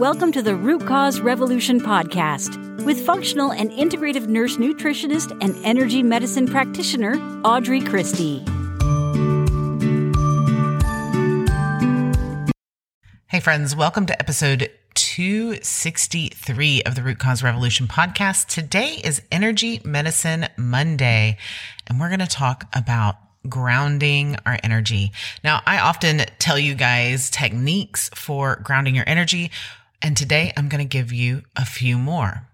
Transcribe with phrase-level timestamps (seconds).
[0.00, 6.02] Welcome to the Root Cause Revolution podcast with functional and integrative nurse nutritionist and energy
[6.02, 8.38] medicine practitioner Audrey Christie.
[13.26, 18.46] Hey, friends, welcome to episode 263 of the Root Cause Revolution podcast.
[18.46, 21.36] Today is Energy Medicine Monday,
[21.86, 23.16] and we're going to talk about
[23.48, 25.12] grounding our energy.
[25.42, 29.50] Now, I often tell you guys techniques for grounding your energy,
[30.02, 32.46] and today I'm going to give you a few more.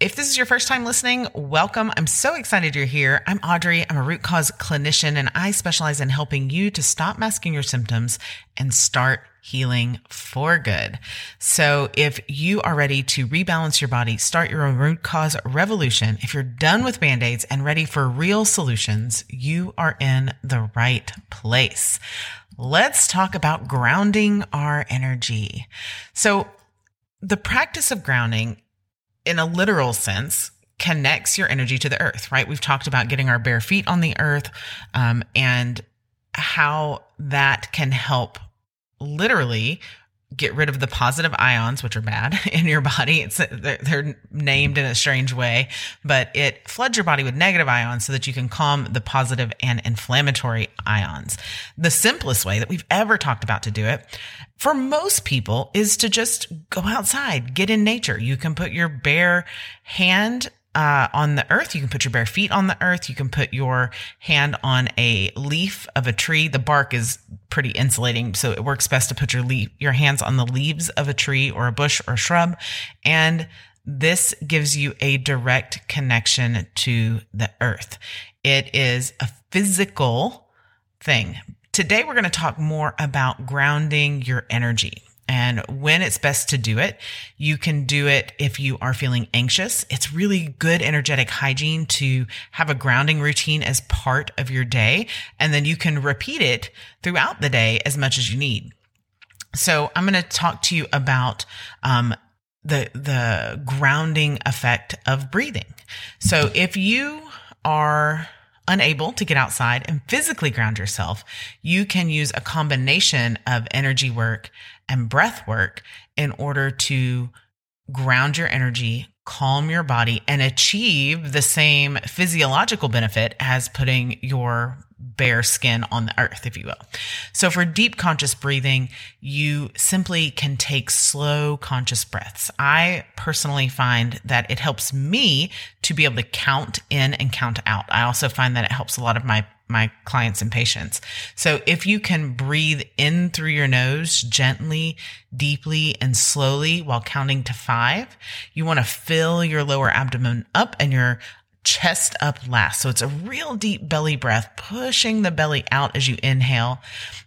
[0.00, 1.92] If this is your first time listening, welcome.
[1.94, 3.22] I'm so excited you're here.
[3.26, 3.84] I'm Audrey.
[3.88, 7.62] I'm a root cause clinician and I specialize in helping you to stop masking your
[7.62, 8.18] symptoms
[8.56, 10.98] and start healing for good.
[11.38, 16.16] So if you are ready to rebalance your body, start your own root cause revolution,
[16.22, 21.12] if you're done with band-aids and ready for real solutions, you are in the right
[21.30, 22.00] place.
[22.56, 25.66] Let's talk about grounding our energy.
[26.14, 26.46] So
[27.22, 28.60] the practice of grounding
[29.24, 32.48] in a literal sense connects your energy to the earth, right?
[32.48, 34.50] We've talked about getting our bare feet on the earth
[34.94, 35.80] um, and
[36.32, 38.38] how that can help
[38.98, 39.80] literally
[40.36, 43.20] get rid of the positive ions, which are bad in your body.
[43.22, 45.68] It's they're, they're, named in a strange way,
[46.04, 49.52] but it floods your body with negative ions so that you can calm the positive
[49.60, 51.36] and inflammatory ions.
[51.76, 54.06] The simplest way that we've ever talked about to do it
[54.56, 58.18] for most people is to just go outside, get in nature.
[58.18, 59.46] You can put your bare
[59.82, 61.74] hand uh, on the earth.
[61.74, 63.08] You can put your bare feet on the earth.
[63.08, 63.90] You can put your
[64.20, 66.48] hand on a leaf of a tree.
[66.48, 67.18] The bark is
[67.48, 70.88] pretty insulating, so it works best to put your leaf, your hands on the leaves
[70.90, 72.56] of a tree or a bush or a shrub.
[73.04, 73.48] And
[73.84, 77.98] this gives you a direct connection to the earth.
[78.44, 80.48] It is a physical
[81.00, 81.36] thing.
[81.72, 86.58] Today, we're going to talk more about grounding your energy and when it's best to
[86.58, 86.98] do it.
[87.36, 89.86] You can do it if you are feeling anxious.
[89.88, 95.06] It's really good energetic hygiene to have a grounding routine as part of your day.
[95.38, 96.70] And then you can repeat it
[97.04, 98.72] throughout the day as much as you need.
[99.54, 101.46] So I'm going to talk to you about,
[101.84, 102.12] um,
[102.64, 105.72] the, the grounding effect of breathing.
[106.18, 107.22] So if you
[107.64, 108.28] are
[108.68, 111.24] unable to get outside and physically ground yourself,
[111.62, 114.50] you can use a combination of energy work
[114.88, 115.82] and breath work
[116.16, 117.30] in order to
[117.92, 124.78] ground your energy, calm your body, and achieve the same physiological benefit as putting your
[124.98, 126.74] bare skin on the earth, if you will.
[127.32, 128.88] So for deep conscious breathing,
[129.20, 132.50] you simply can take slow conscious breaths.
[132.58, 135.50] I personally find that it helps me
[135.82, 137.84] to be able to count in and count out.
[137.88, 141.00] I also find that it helps a lot of my my clients and patients.
[141.36, 144.96] So if you can breathe in through your nose gently,
[145.34, 148.16] deeply, and slowly while counting to five,
[148.52, 151.18] you want to fill your lower abdomen up and your
[151.64, 152.80] chest up last.
[152.80, 156.78] So it's a real deep belly breath, pushing the belly out as you inhale.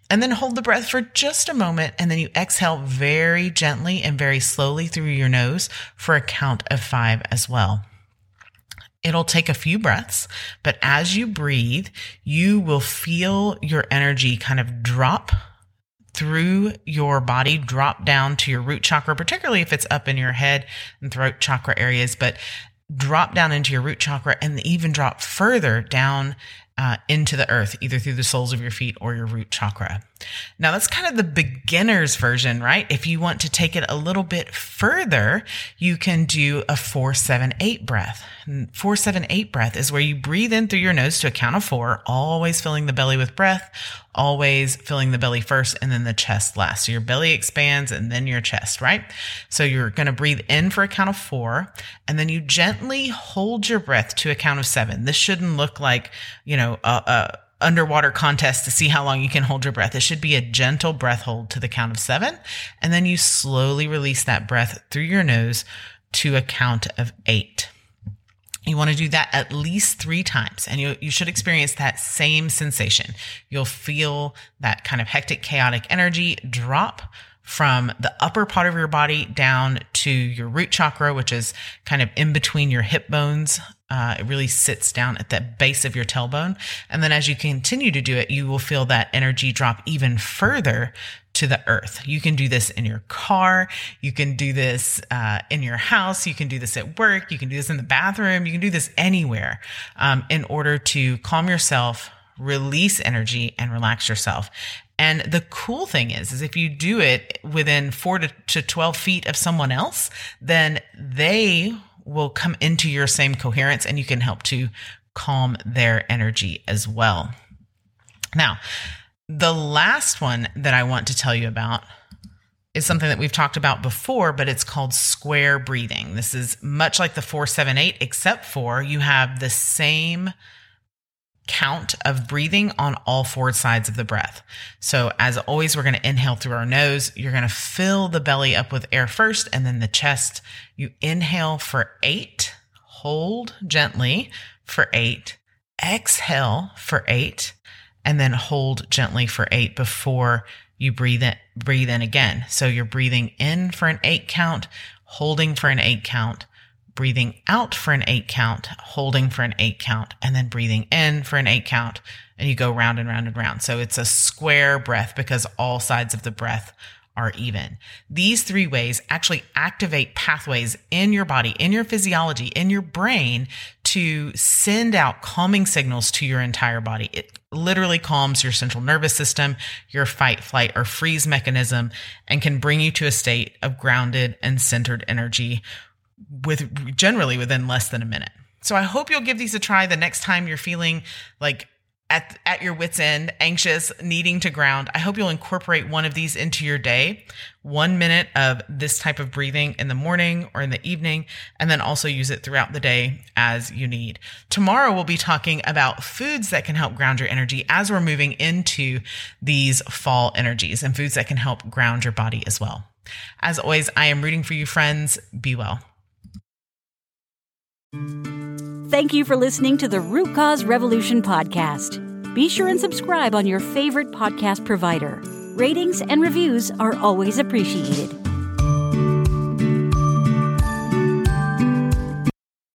[0.09, 1.93] And then hold the breath for just a moment.
[1.99, 5.67] And then you exhale very gently and very slowly through your nose
[5.97, 7.83] for a count of five as well.
[9.03, 10.29] It'll take a few breaths,
[10.63, 11.89] but as you breathe,
[12.23, 15.33] you will feel your energy kind of drop
[16.13, 20.33] through your body, drop down to your root chakra, particularly if it's up in your
[20.33, 20.65] head
[21.01, 22.37] and throat chakra areas, but
[22.95, 26.35] drop down into your root chakra and even drop further down
[26.77, 30.01] uh, into the earth, either through the soles of your feet or your root chakra.
[30.59, 32.85] Now, that's kind of the beginner's version, right?
[32.89, 35.43] If you want to take it a little bit further,
[35.77, 38.23] you can do a four, seven, eight breath.
[38.73, 41.55] Four, seven, eight breath is where you breathe in through your nose to a count
[41.55, 43.71] of four, always filling the belly with breath,
[44.15, 46.85] always filling the belly first and then the chest last.
[46.85, 49.03] So your belly expands and then your chest, right?
[49.49, 51.73] So you're going to breathe in for a count of four
[52.07, 55.05] and then you gently hold your breath to a count of seven.
[55.05, 56.11] This shouldn't look like,
[56.45, 59.95] you know, a, a underwater contest to see how long you can hold your breath.
[59.95, 62.37] It should be a gentle breath hold to the count of seven.
[62.81, 65.65] And then you slowly release that breath through your nose
[66.13, 67.69] to a count of eight.
[68.65, 71.99] You want to do that at least three times and you, you should experience that
[71.99, 73.13] same sensation.
[73.49, 77.01] You'll feel that kind of hectic, chaotic energy drop
[77.41, 81.53] from the upper part of your body down to your root chakra, which is
[81.85, 83.59] kind of in between your hip bones.
[83.93, 86.57] Uh, it really sits down at the base of your tailbone.
[86.89, 90.17] And then as you continue to do it, you will feel that energy drop even
[90.17, 90.93] further
[91.33, 92.01] to the earth.
[92.03, 93.69] You can do this in your car.
[94.01, 96.25] You can do this uh, in your house.
[96.25, 97.31] You can do this at work.
[97.31, 98.47] You can do this in the bathroom.
[98.47, 99.61] You can do this anywhere
[99.95, 104.49] um, in order to calm yourself, release energy, and relax yourself.
[104.97, 108.97] And the cool thing is, is if you do it within four to, to 12
[108.97, 110.09] feet of someone else,
[110.41, 114.69] then they will come into your same coherence and you can help to
[115.13, 117.33] calm their energy as well.
[118.35, 118.57] Now,
[119.29, 121.83] the last one that I want to tell you about
[122.73, 126.15] is something that we've talked about before, but it's called square breathing.
[126.15, 130.31] This is much like the 478, except for you have the same
[131.47, 134.41] count of breathing on all four sides of the breath.
[134.79, 137.11] So, as always, we're going to inhale through our nose.
[137.15, 140.41] You're going to fill the belly up with air first and then the chest.
[140.75, 142.53] You inhale for eight,
[142.85, 144.31] hold gently
[144.63, 145.37] for eight,
[145.83, 147.53] exhale for eight,
[148.05, 150.45] and then hold gently for eight before
[150.77, 152.45] you breathe in, breathe in again.
[152.49, 154.67] So you're breathing in for an eight count,
[155.03, 156.45] holding for an eight count,
[156.95, 161.23] breathing out for an eight count, holding for an eight count, and then breathing in
[161.23, 162.01] for an eight count.
[162.37, 163.61] And you go round and round and round.
[163.61, 166.73] So it's a square breath because all sides of the breath
[167.15, 167.77] are even.
[168.09, 173.47] These three ways actually activate pathways in your body, in your physiology, in your brain
[173.83, 177.09] to send out calming signals to your entire body.
[177.13, 179.55] It literally calms your central nervous system,
[179.89, 181.91] your fight, flight, or freeze mechanism,
[182.27, 185.61] and can bring you to a state of grounded and centered energy
[186.45, 188.31] with generally within less than a minute.
[188.61, 191.03] So I hope you'll give these a try the next time you're feeling
[191.41, 191.67] like
[192.13, 196.13] at, at your wits end, anxious, needing to ground, I hope you'll incorporate one of
[196.13, 197.25] these into your day.
[197.63, 201.25] One minute of this type of breathing in the morning or in the evening,
[201.59, 204.19] and then also use it throughout the day as you need.
[204.51, 208.33] Tomorrow, we'll be talking about foods that can help ground your energy as we're moving
[208.33, 208.99] into
[209.41, 212.83] these fall energies and foods that can help ground your body as well.
[213.41, 215.17] As always, I am rooting for you, friends.
[215.39, 215.79] Be well.
[217.93, 221.99] Thank you for listening to the Root Cause Revolution podcast.
[222.33, 225.21] Be sure and subscribe on your favorite podcast provider.
[225.55, 228.22] Ratings and reviews are always appreciated.